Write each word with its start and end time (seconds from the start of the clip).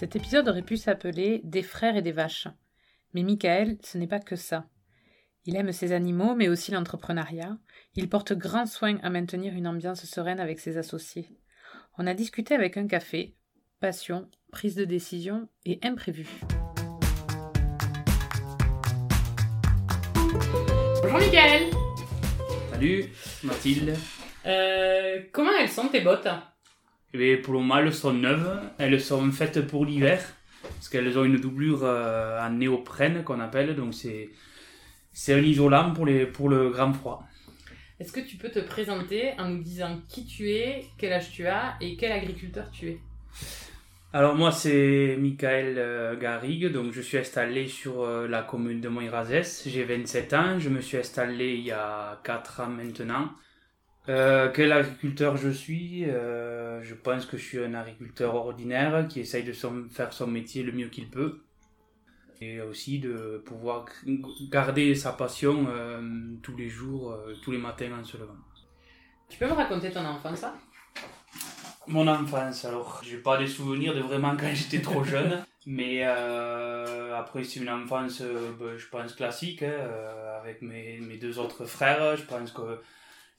Cet 0.00 0.16
épisode 0.16 0.48
aurait 0.48 0.62
pu 0.62 0.78
s'appeler 0.78 1.42
Des 1.44 1.62
frères 1.62 1.94
et 1.94 2.00
des 2.00 2.10
vaches. 2.10 2.48
Mais 3.12 3.22
Michael, 3.22 3.76
ce 3.84 3.98
n'est 3.98 4.06
pas 4.06 4.18
que 4.18 4.34
ça. 4.34 4.64
Il 5.44 5.56
aime 5.56 5.72
ses 5.72 5.92
animaux, 5.92 6.34
mais 6.34 6.48
aussi 6.48 6.70
l'entrepreneuriat. 6.70 7.58
Il 7.96 8.08
porte 8.08 8.32
grand 8.32 8.64
soin 8.64 8.96
à 9.02 9.10
maintenir 9.10 9.52
une 9.52 9.66
ambiance 9.66 10.06
sereine 10.06 10.40
avec 10.40 10.58
ses 10.58 10.78
associés. 10.78 11.28
On 11.98 12.06
a 12.06 12.14
discuté 12.14 12.54
avec 12.54 12.78
un 12.78 12.86
café, 12.86 13.34
passion, 13.78 14.26
prise 14.50 14.74
de 14.74 14.86
décision 14.86 15.50
et 15.66 15.78
imprévu. 15.82 16.26
Bonjour 21.02 21.18
Michael 21.18 21.70
Salut 22.70 23.04
Mathilde. 23.44 23.94
Euh, 24.46 25.20
comment 25.30 25.52
elles 25.60 25.68
sont 25.68 25.88
tes 25.88 26.00
bottes? 26.00 26.26
Eh 27.12 27.18
bien, 27.18 27.36
pour 27.42 27.54
le 27.54 27.60
moment, 27.60 27.78
elles 27.78 27.92
sont 27.92 28.12
neuves. 28.12 28.60
Elles 28.78 29.00
sont 29.00 29.30
faites 29.32 29.66
pour 29.66 29.84
l'hiver. 29.84 30.22
Parce 30.62 30.88
qu'elles 30.88 31.18
ont 31.18 31.24
une 31.24 31.38
doublure 31.38 31.80
euh, 31.82 32.40
en 32.40 32.50
néoprène 32.50 33.24
qu'on 33.24 33.40
appelle. 33.40 33.74
Donc 33.74 33.94
c'est, 33.94 34.30
c'est 35.12 35.34
un 35.34 35.42
isolant 35.42 35.92
pour, 35.92 36.06
les, 36.06 36.26
pour 36.26 36.48
le 36.48 36.70
grand 36.70 36.92
froid. 36.92 37.24
Est-ce 37.98 38.12
que 38.12 38.20
tu 38.20 38.36
peux 38.36 38.48
te 38.48 38.60
présenter 38.60 39.32
en 39.38 39.48
nous 39.48 39.62
disant 39.62 40.00
qui 40.08 40.24
tu 40.24 40.50
es, 40.50 40.86
quel 40.96 41.12
âge 41.12 41.30
tu 41.32 41.46
as 41.46 41.76
et 41.82 41.96
quel 41.96 42.12
agriculteur 42.12 42.70
tu 42.70 42.88
es? 42.88 42.98
Alors 44.12 44.34
moi 44.34 44.50
c'est 44.50 45.16
Michael 45.18 45.74
euh, 45.78 46.18
Garrigue, 46.18 46.72
donc 46.72 46.92
je 46.92 47.00
suis 47.00 47.18
installé 47.18 47.68
sur 47.68 48.02
euh, 48.02 48.26
la 48.26 48.42
commune 48.42 48.80
de 48.80 48.88
Montrazès, 48.88 49.62
j'ai 49.66 49.84
27 49.84 50.32
ans, 50.32 50.58
je 50.58 50.68
me 50.68 50.80
suis 50.80 50.96
installé 50.96 51.54
il 51.54 51.66
y 51.66 51.70
a 51.70 52.20
4 52.24 52.60
ans 52.60 52.68
maintenant. 52.68 53.30
Euh, 54.08 54.50
quel 54.52 54.72
agriculteur 54.72 55.36
je 55.36 55.50
suis? 55.50 56.04
Euh, 56.08 56.82
Je 56.82 56.94
pense 56.94 57.26
que 57.26 57.36
je 57.36 57.44
suis 57.44 57.58
un 57.62 57.74
agriculteur 57.74 58.34
ordinaire 58.34 59.06
qui 59.08 59.20
essaye 59.20 59.44
de 59.44 59.52
son- 59.52 59.86
faire 59.90 60.12
son 60.12 60.26
métier 60.26 60.62
le 60.62 60.72
mieux 60.72 60.88
qu'il 60.88 61.08
peut. 61.10 61.40
Et 62.40 62.60
aussi 62.62 62.98
de 63.00 63.42
pouvoir 63.44 63.84
garder 64.50 64.94
sa 64.94 65.12
passion 65.12 65.66
euh, 65.68 66.00
tous 66.42 66.56
les 66.56 66.70
jours, 66.70 67.14
tous 67.42 67.50
les 67.50 67.58
matins 67.58 67.92
en 68.00 68.02
se 68.04 68.16
levant. 68.16 68.38
Tu 69.28 69.38
peux 69.38 69.46
me 69.46 69.52
raconter 69.52 69.90
ton 69.90 70.04
enfance? 70.06 70.42
Hein 70.44 70.54
Mon 71.86 72.06
enfance, 72.08 72.64
alors, 72.64 73.00
j'ai 73.04 73.18
pas 73.18 73.36
des 73.36 73.46
souvenirs 73.46 73.94
de 73.94 74.00
vraiment 74.00 74.36
quand 74.36 74.50
j'étais 74.54 74.80
trop 74.80 75.04
jeune, 75.04 75.42
mais 75.66 76.02
après 76.02 77.44
c'est 77.44 77.60
une 77.60 77.68
enfance, 77.70 78.22
ben, 78.22 78.76
je 78.76 78.86
pense 78.88 79.12
classique, 79.14 79.62
hein, 79.62 79.74
avec 80.40 80.62
mes, 80.62 80.98
mes 81.00 81.16
deux 81.18 81.38
autres 81.38 81.64
frères. 81.66 82.16
Je 82.16 82.22
pense 82.24 82.52
que 82.52 82.80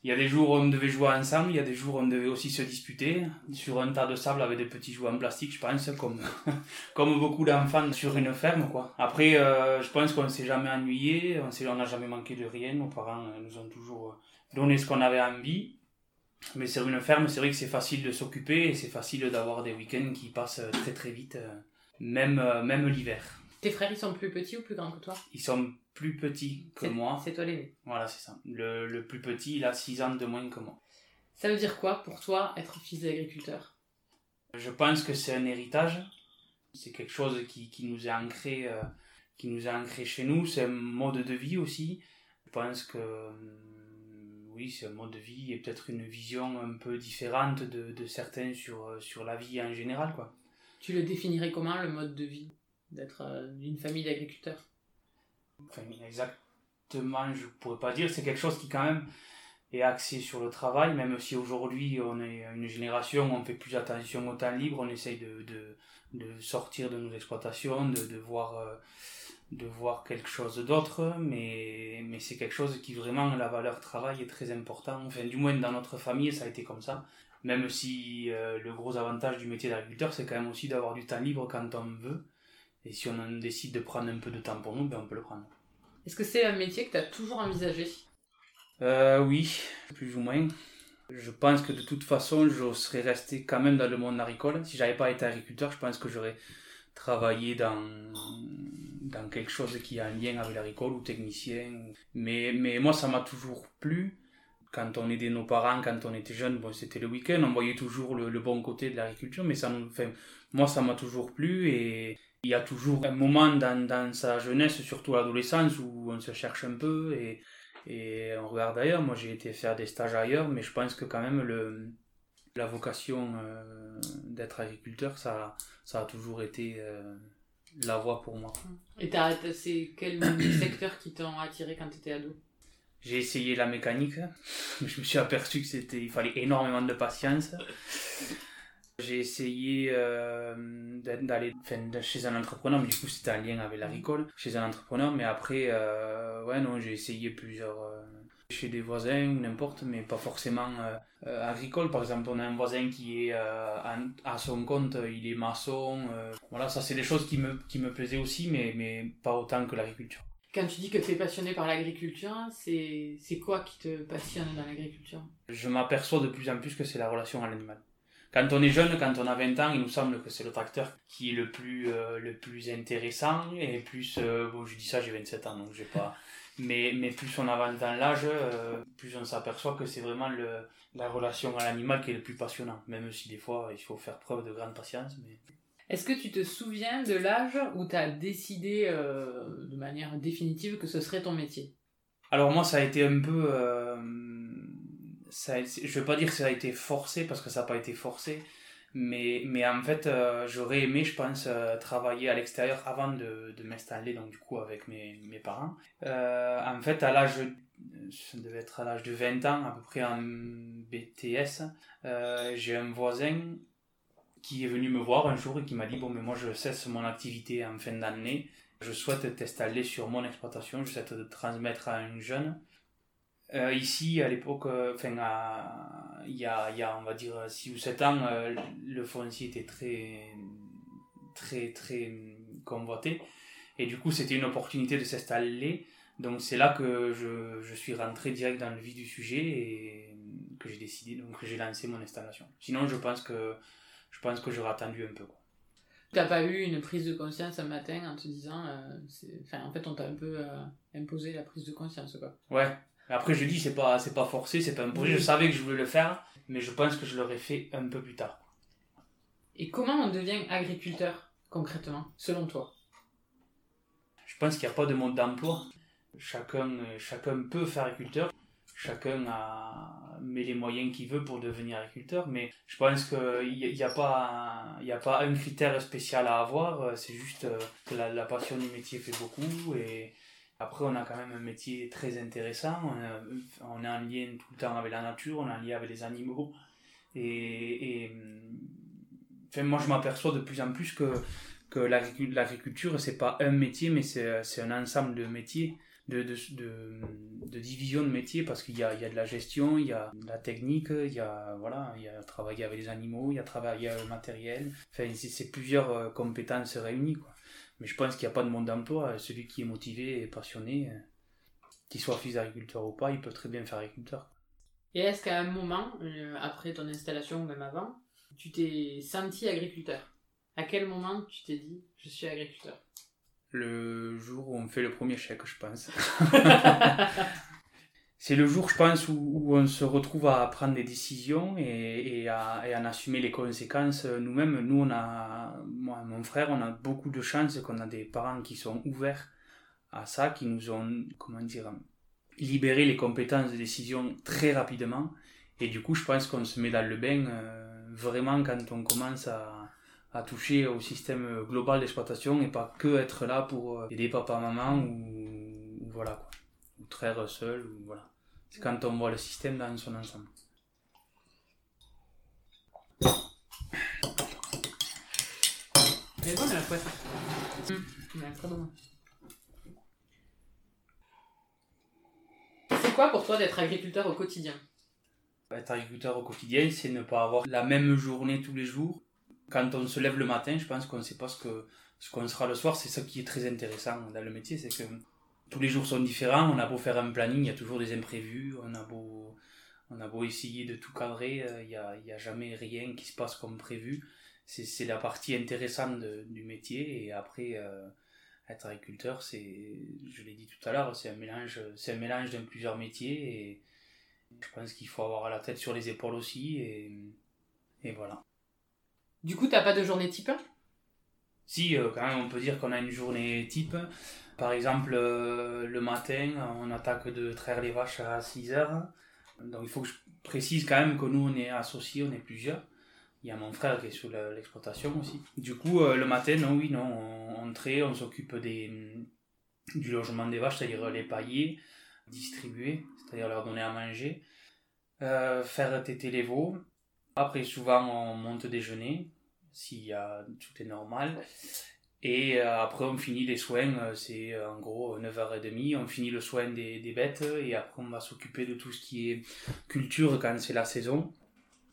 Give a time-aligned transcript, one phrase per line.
[0.04, 1.96] il y a des jours où on devait jouer ensemble, il y a des jours
[1.96, 5.10] où on devait aussi se disputer sur un tas de sable avec des petits jouets
[5.10, 6.20] en plastique, je pense, comme
[6.96, 8.96] comme beaucoup d'enfants sur une ferme, quoi.
[8.98, 12.74] Après, euh, je pense qu'on s'est jamais ennuyé, on n'a jamais manqué de rien.
[12.74, 15.76] Nos parents euh, nous ont toujours euh, donné ce qu'on avait envie.
[16.56, 19.62] Mais sur une ferme, c'est vrai que c'est facile de s'occuper et c'est facile d'avoir
[19.62, 21.38] des week-ends qui passent très très vite,
[22.00, 23.24] même, même l'hiver.
[23.62, 25.14] Tes frères, ils sont plus petits ou plus grands que toi?
[25.36, 27.20] Ils sont plus petits que moi.
[27.24, 27.76] C'est toi l'aîné.
[27.86, 28.40] Voilà, c'est ça.
[28.46, 30.82] Le, le plus petit, il a 6 ans de moins que moi.
[31.36, 33.76] Ça veut dire quoi pour toi être fils d'agriculteur?
[34.54, 36.04] Je pense que c'est un héritage.
[36.74, 38.82] C'est quelque chose qui, qui nous est ancré, euh,
[39.38, 40.46] qui nous est ancré chez nous.
[40.46, 42.02] C'est un mode de vie aussi.
[42.46, 46.78] Je pense que hum, oui, c'est un mode de vie et peut-être une vision un
[46.78, 50.36] peu différente de, de certains sur, euh, sur la vie en général, quoi.
[50.80, 52.52] Tu le définirais comment le mode de vie?
[52.92, 54.71] D'être euh, d'une famille d'agriculteurs?
[56.06, 58.10] Exactement, je pourrais pas dire.
[58.10, 59.06] C'est quelque chose qui quand même
[59.74, 63.54] est axé sur le travail, même si aujourd'hui on est une génération où on fait
[63.54, 65.78] plus attention au temps libre, on essaye de, de,
[66.14, 68.76] de sortir de nos exploitations, de, de voir euh,
[69.52, 74.22] de voir quelque chose d'autre, mais, mais c'est quelque chose qui vraiment, la valeur travail
[74.22, 75.04] est très important.
[75.06, 77.06] Enfin, du moins dans notre famille, ça a été comme ça.
[77.44, 81.06] Même si euh, le gros avantage du métier d'agriculteur, c'est quand même aussi d'avoir du
[81.06, 82.24] temps libre quand on veut.
[82.86, 85.08] Et si on en décide de prendre un peu de temps pour nous, ben on
[85.08, 85.46] peut le prendre.
[86.06, 87.88] Est-ce que c'est un métier que tu as toujours envisagé?
[88.82, 89.62] Euh, oui,
[89.94, 90.48] plus ou moins.
[91.10, 94.66] Je pense que de toute façon, je serais resté quand même dans le monde agricole.
[94.66, 96.38] Si j'avais pas été agriculteur, je pense que j'aurais
[96.96, 98.12] travaillé dans,
[99.02, 101.72] dans quelque chose qui a un lien avec l'agricole ou technicien.
[102.16, 104.18] Mais, mais moi, ça m'a toujours plu.
[104.72, 107.76] Quand on aidait nos parents, quand on était jeune, bon, c'était le week-end, on voyait
[107.76, 110.12] toujours le, le bon côté de l'agriculture, mais ça enfin,
[110.54, 114.40] moi, ça m'a toujours plu et il y a toujours un moment dans, dans sa
[114.40, 117.42] jeunesse, surtout l'adolescence, où on se cherche un peu et,
[117.86, 119.02] et on regarde ailleurs.
[119.02, 121.92] Moi, j'ai été faire des stages ailleurs, mais je pense que quand même, le,
[122.56, 127.16] la vocation euh, d'être agriculteur, ça, ça a toujours été euh,
[127.84, 128.52] la voie pour moi.
[129.00, 129.12] Et
[129.54, 130.20] c'est quel
[130.60, 132.36] secteur qui t'ont attiré quand tu étais ado?
[133.02, 134.14] J'ai essayé la mécanique,
[134.86, 137.56] je me suis aperçu que c'était, il fallait énormément de patience.
[139.02, 140.56] J'ai essayé euh,
[141.04, 141.54] d'a- d'aller
[142.02, 145.24] chez un entrepreneur, mais du coup c'était en lien avec l'agricole, chez un entrepreneur, mais
[145.26, 148.02] après, euh, ouais, non, j'ai essayé plusieurs, euh,
[148.50, 150.70] chez des voisins ou n'importe, mais pas forcément
[151.26, 151.90] agricole.
[151.92, 156.00] Par exemple, on a un voisin qui est en- à son compte, il est maçon,
[156.50, 159.66] voilà, ça c'est des choses qui me, qui me plaisaient aussi, mais, mais pas autant
[159.68, 160.22] que l'agriculture.
[160.54, 164.66] Quand tu dis que tu es passionné par l'agriculture, c'est quoi qui te passionne dans
[164.66, 165.24] l'agriculture?
[165.48, 167.80] Je m'aperçois de plus en plus que c'est la relation à l'animal.
[168.34, 170.52] Quand on est jeune, quand on a 20 ans, il nous semble que c'est le
[170.52, 174.88] tracteur qui est le plus, euh, le plus intéressant et plus, euh, bon je dis
[174.88, 176.16] ça, j'ai 27 ans donc j'ai pas,
[176.60, 180.48] mais, mais plus on avance dans l'âge, euh, plus on s'aperçoit que c'est vraiment le,
[180.96, 183.98] la relation à l'animal qui est le plus passionnant, même si des fois il faut
[183.98, 185.14] faire preuve de grande patience.
[185.26, 185.38] Mais...
[185.90, 190.88] Est-ce que tu te souviens de l'âge où tu as décidé de manière définitive que
[190.88, 191.76] ce serait ton métier?
[192.34, 193.52] Alors moi, ça a été un peu...
[195.32, 197.68] Euh, ça, je veux pas dire que ça a été forcé, parce que ça n'a
[197.68, 198.44] pas été forcé,
[198.94, 201.48] mais, mais en fait, euh, j'aurais aimé, je pense,
[201.80, 205.76] travailler à l'extérieur avant de, de m'installer, donc du coup, avec mes, mes parents.
[206.06, 207.36] en fait, à l'âge
[208.12, 211.64] ça devait être à l'âge de 20 ans, à peu près en BTS,
[212.56, 213.56] j'ai un voisin
[214.42, 216.52] qui est venu me voir un jour et qui m'a dit Bon, mais moi je
[216.54, 218.50] cesse mon activité en fin d'année,
[218.82, 222.60] je souhaite t'installer sur mon exploitation, je souhaite te transmettre à un jeune.
[223.54, 225.10] Euh, ici, à l'époque, euh, enfin,
[226.26, 228.56] il y a, y a, on va dire, 6 ou 7 ans, euh,
[228.86, 230.34] le foncier était très,
[231.36, 233.22] très, très convoité.
[233.78, 235.86] Et du coup, c'était une opportunité de s'installer.
[236.20, 240.16] Donc, c'est là que je, je, suis rentré direct dans le vif du sujet et
[240.60, 242.46] que j'ai décidé, donc j'ai lancé mon installation.
[242.60, 243.56] Sinon, je pense que
[244.12, 245.26] je pense que j'aurais attendu un peu.
[245.26, 245.42] Quoi.
[246.12, 248.64] T'as pas eu une prise de conscience un matin en te disant,
[249.42, 250.38] enfin, en fait, on t'a un peu
[250.94, 252.38] imposé la prise de conscience, quoi.
[252.52, 252.78] Ouais.
[253.12, 255.14] Après, je dis, c'est pas, c'est pas forcé, c'est pas imposé.
[255.14, 257.88] Je savais que je voulais le faire, mais je pense que je l'aurais fait un
[257.88, 258.40] peu plus tard.
[259.56, 262.74] Et comment on devient agriculteur, concrètement, selon toi?
[264.26, 265.64] Je pense qu'il n'y a pas de mode d'emploi.
[266.18, 268.32] Chacun, chacun peut faire agriculteur
[268.82, 273.84] chacun a, met les moyens qu'il veut pour devenir agriculteur, mais je pense qu'il n'y
[273.84, 277.96] a, a, pas un, a pas un critère spécial à avoir, c'est juste euh, que
[277.96, 280.14] la, passion du métier fait beaucoup, et
[280.62, 282.80] après on a quand même un métier très intéressant,
[283.62, 285.90] on, est en lien tout le temps avec la nature, on est en lien avec
[285.90, 286.54] les animaux,
[287.16, 291.14] et, et moi je m'aperçois de plus en plus que,
[291.70, 295.78] que l'agriculture, c'est pas un métier, mais c'est un ensemble de métiers
[296.12, 296.36] de, de,
[297.46, 299.94] de, division de métier parce qu'il y a, y a de la gestion, il y
[299.94, 303.32] a de la technique, il y a, voilà, il y a travailler avec les animaux,
[303.32, 304.72] il y a travailler avec le matériel.
[304.92, 307.16] Enfin, c'est plusieurs euh, compétences réunies.
[307.16, 307.31] Quoi.
[307.82, 309.18] Mais je pense qu'il n'y a pas de monde d'emploi.
[309.18, 311.00] Celui qui est motivé et passionné, euh,
[311.90, 314.30] qu'il soit fils d'agriculteur ou pas, il peut très bien faire agriculteur.
[314.94, 317.96] Et est-ce qu'à un moment, euh, après ton installation ou même avant,
[318.38, 320.16] tu t'es senti agriculteur?
[320.58, 322.80] À quel moment tu t'es dit je suis agriculteur?
[323.50, 325.90] Le jour où on fait le premier chèque, je pense.
[328.24, 332.62] c'est le jour, je pense, où, on se retrouve à prendre des décisions et, à,
[332.78, 334.60] en assumer les conséquences nous-mêmes.
[334.60, 338.06] Nous, on a, moi et mon frère, on a beaucoup de chance qu'on a des
[338.06, 339.28] parents qui sont ouverts
[339.92, 341.72] à ça, qui nous ont, comment dire,
[342.38, 345.12] libéré les compétences de décision très rapidement.
[345.60, 348.84] Et du coup, je pense qu'on se met dans le bain euh, vraiment quand on
[348.84, 349.68] commence à,
[350.14, 354.40] à toucher au système global d'exploitation et pas que être là pour euh, aider papa
[354.40, 356.30] maman ou, voilà quoi
[356.80, 358.11] ou traire seul ou voilà
[358.60, 360.28] quand on voit le système dans son ensemble.
[366.24, 366.86] Elle est bonne la couette
[367.70, 368.34] mmh.
[368.36, 368.72] très bon
[372.70, 374.54] c'est quoi pour toi d'être agriculteur au quotidien?
[375.50, 379.02] Être agriculteur au quotidien c'est ne pas avoir la même journée tous les jours.
[379.50, 381.68] Quand on se lève le matin, je pense qu'on ne sait pas ce que
[382.00, 382.76] ce qu'on sera le soir.
[382.76, 384.84] C'est ça qui est très intéressant dans le métier, c'est que
[385.52, 386.50] tous les jours sont différents.
[386.50, 388.56] On a beau faire un planning, il y a toujours des imprévus.
[388.64, 389.36] On a beau,
[389.92, 392.96] on a beau essayer de tout cadrer, euh, il n'y a, y a, jamais rien
[392.96, 394.04] qui se passe comme prévu.
[394.48, 397.06] C'est la partie intéressante du métier.
[397.06, 397.88] Et après, euh,
[398.50, 399.78] être agriculteur, c'est,
[400.12, 403.52] je l'ai dit tout à l'heure, c'est un mélange, c'est un mélange de plusieurs métiers.
[403.52, 403.64] Et
[404.42, 406.60] je pense qu'il faut avoir la tête sur les épaules aussi.
[406.60, 406.92] Et,
[407.84, 408.22] et voilà.
[409.24, 410.32] Du coup, t'as pas de journée type?
[411.46, 413.76] Si, euh, quand même, on peut dire qu'on a une journée type.
[414.42, 418.88] Par exemple, euh, le matin, on attaque de traire les vaches à 6 heures.
[419.40, 419.94] Donc il faut que je
[420.24, 422.66] précise quand même que nous, on est associés, on est plusieurs.
[423.22, 425.22] Il y a mon frère qui est sur l'exploitation aussi.
[425.38, 430.28] Du coup, euh, le matin, non, oui, non, on, on traite, on s'occupe du logement
[430.28, 431.60] des vaches, c'est-à-dire les pailler,
[432.08, 434.24] distribuer, c'est-à-dire leur donner à manger,
[435.00, 436.58] faire téter les veaux,
[437.16, 439.12] après, souvent, on monte déjeuner,
[439.94, 441.24] a, tout est normal.
[442.04, 446.10] Et euh, après, on finit les soins, euh, c'est euh, en gros 9h30, on finit
[446.10, 449.22] le soin des, des bêtes, et après, on va s'occuper de tout ce qui est
[449.68, 451.14] culture quand c'est la saison.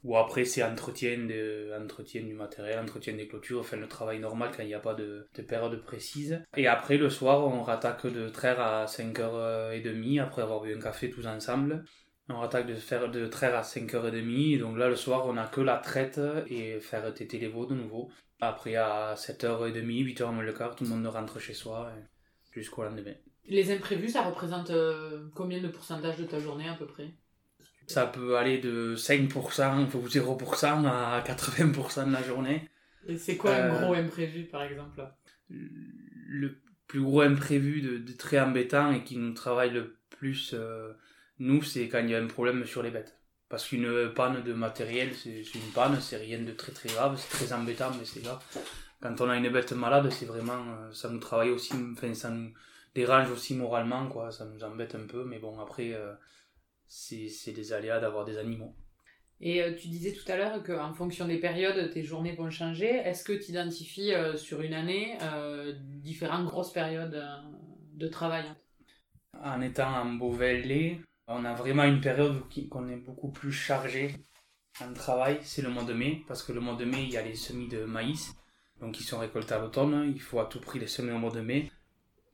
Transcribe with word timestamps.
Ou 0.04 0.16
après, 0.16 0.44
c'est 0.44 0.62
entretien, 0.62 1.18
de, 1.26 1.72
entretien 1.82 2.22
du 2.22 2.34
matériel, 2.34 2.78
entretien 2.78 3.14
des 3.14 3.26
clôtures, 3.26 3.60
enfin 3.60 3.76
le 3.76 3.88
travail 3.88 4.20
normal 4.20 4.50
quand 4.56 4.62
il 4.62 4.68
n'y 4.68 4.74
a 4.74 4.80
pas 4.80 4.94
de, 4.94 5.26
de, 5.34 5.42
période 5.42 5.82
précise. 5.82 6.40
Et 6.56 6.68
après, 6.68 6.98
le 6.98 7.10
soir, 7.10 7.44
on 7.44 7.62
rattaque 7.62 8.06
de 8.06 8.28
traire 8.28 8.60
à 8.60 8.84
5h30, 8.84 10.20
après 10.20 10.42
avoir 10.42 10.60
bu 10.60 10.74
un 10.74 10.80
café 10.80 11.10
tous 11.10 11.26
ensemble. 11.26 11.84
On 12.28 12.40
attaque 12.42 12.66
de 12.66 12.74
faire 12.74 13.10
de 13.10 13.26
traire 13.26 13.56
à 13.56 13.62
5h30. 13.62 14.58
Donc 14.58 14.76
là, 14.76 14.88
le 14.88 14.96
soir, 14.96 15.26
on 15.26 15.36
a 15.36 15.46
que 15.46 15.60
la 15.60 15.76
traite 15.76 16.20
et 16.48 16.78
faire 16.80 17.12
téter 17.14 17.38
les 17.38 17.48
veaux 17.48 17.66
de 17.66 17.74
nouveau. 17.74 18.10
Après, 18.40 18.76
à 18.76 19.14
7h30, 19.14 19.84
8h 19.84 20.32
moins 20.32 20.44
le 20.44 20.52
quart, 20.52 20.76
tout 20.76 20.84
le 20.84 20.90
monde 20.90 21.06
rentre 21.06 21.40
chez 21.40 21.54
soi 21.54 21.90
jusqu'au 22.52 22.82
lendemain. 22.82 23.14
Les 23.46 23.72
imprévus, 23.72 24.10
ça 24.10 24.22
représente 24.22 24.70
euh, 24.70 25.28
combien 25.34 25.60
de 25.60 25.68
pourcentage 25.68 26.18
de 26.18 26.24
ta 26.24 26.38
journée 26.38 26.68
à 26.68 26.74
peu 26.74 26.86
près? 26.86 27.14
Ça 27.86 28.06
peut 28.06 28.36
aller 28.36 28.58
de 28.58 28.94
5% 28.94 29.32
ou 29.94 30.06
0% 30.06 30.86
à 30.86 31.24
80% 31.26 32.08
de 32.08 32.12
la 32.12 32.22
journée. 32.22 32.68
Et 33.06 33.16
c'est 33.16 33.38
quoi 33.38 33.54
un 33.54 33.80
gros 33.80 33.94
imprévu, 33.94 34.44
par 34.44 34.62
exemple? 34.62 35.02
Le 35.48 36.58
plus 36.86 37.00
gros 37.00 37.22
imprévu 37.22 37.80
de, 37.80 38.12
très 38.12 38.38
embêtant 38.38 38.92
et 38.92 39.02
qui 39.02 39.16
nous 39.16 39.32
travaille 39.32 39.70
le 39.70 39.96
plus, 40.10 40.54
nous, 41.38 41.62
c'est 41.62 41.88
quand 41.88 42.00
il 42.00 42.10
y 42.10 42.14
a 42.14 42.18
un 42.18 42.26
problème 42.26 42.64
sur 42.64 42.82
les 42.82 42.90
bêtes. 42.90 43.18
Parce 43.48 43.66
qu'une 43.66 44.12
panne 44.14 44.42
de 44.42 44.52
matériel, 44.52 45.14
c'est 45.14 45.42
une 45.54 45.72
panne, 45.74 45.98
c'est 46.00 46.18
rien 46.18 46.40
de 46.40 46.52
très 46.52 46.72
très 46.72 46.90
grave, 46.90 47.18
c'est 47.18 47.30
très 47.30 47.52
embêtant, 47.54 47.90
mais 47.98 48.04
c'est 48.04 48.22
grave. 48.22 48.42
Quand 49.00 49.20
on 49.20 49.30
a 49.30 49.36
une 49.36 49.48
bête 49.48 49.72
malade, 49.72 50.10
c'est 50.10 50.26
vraiment, 50.26 50.60
euh, 50.80 50.92
ça 50.92 51.08
nous 51.08 51.18
travaille 51.18 51.50
aussi, 51.50 51.72
enfin, 51.92 52.12
ça 52.14 52.30
nous 52.30 52.52
dérange 52.94 53.30
aussi 53.30 53.54
moralement, 53.54 54.08
quoi, 54.08 54.32
ça 54.32 54.44
nous 54.44 54.62
embête 54.64 54.94
un 54.96 55.06
peu, 55.06 55.24
mais 55.24 55.38
bon, 55.38 55.58
après, 55.60 55.92
euh, 55.94 56.12
c'est 56.86 57.52
des 57.52 57.72
aléas 57.72 58.00
d'avoir 58.00 58.24
des 58.24 58.36
animaux. 58.36 58.74
Et 59.40 59.62
euh, 59.62 59.72
tu 59.74 59.86
disais 59.88 60.12
tout 60.12 60.30
à 60.30 60.36
l'heure 60.36 60.62
qu'en 60.64 60.92
fonction 60.92 61.26
des 61.26 61.38
périodes, 61.38 61.90
tes 61.90 62.02
journées 62.02 62.34
vont 62.34 62.50
changer. 62.50 62.88
Est-ce 62.88 63.22
que 63.22 63.32
tu 63.32 63.50
identifies 63.50 64.12
sur 64.36 64.62
une 64.62 64.74
année 64.74 65.16
différentes 65.78 66.46
grosses 66.46 66.72
périodes 66.72 67.24
de 67.94 68.08
travail? 68.08 68.44
En 69.40 69.60
étant 69.60 69.94
en 69.94 70.06
Beauvais 70.14 70.60
on 71.28 71.44
a 71.44 71.54
vraiment 71.54 71.84
une 71.84 72.00
période 72.00 72.36
où 72.36 72.68
on 72.72 72.88
est 72.88 72.96
beaucoup 72.96 73.30
plus 73.30 73.52
chargé 73.52 74.14
en 74.80 74.92
travail, 74.92 75.38
c'est 75.42 75.62
le 75.62 75.68
mois 75.68 75.84
de 75.84 75.92
mai, 75.92 76.22
parce 76.26 76.42
que 76.42 76.52
le 76.52 76.60
mois 76.60 76.76
de 76.76 76.84
mai, 76.84 77.02
il 77.02 77.10
y 77.10 77.16
a 77.16 77.22
les 77.22 77.34
semis 77.34 77.68
de 77.68 77.84
maïs, 77.84 78.34
donc 78.80 79.00
ils 79.00 79.04
sont 79.04 79.18
récoltés 79.18 79.54
à 79.54 79.58
l'automne, 79.58 80.12
il 80.14 80.20
faut 80.20 80.40
à 80.40 80.46
tout 80.46 80.60
prix 80.60 80.78
les 80.78 80.86
semer 80.86 81.12
au 81.12 81.18
mois 81.18 81.32
de 81.32 81.40
mai. 81.40 81.70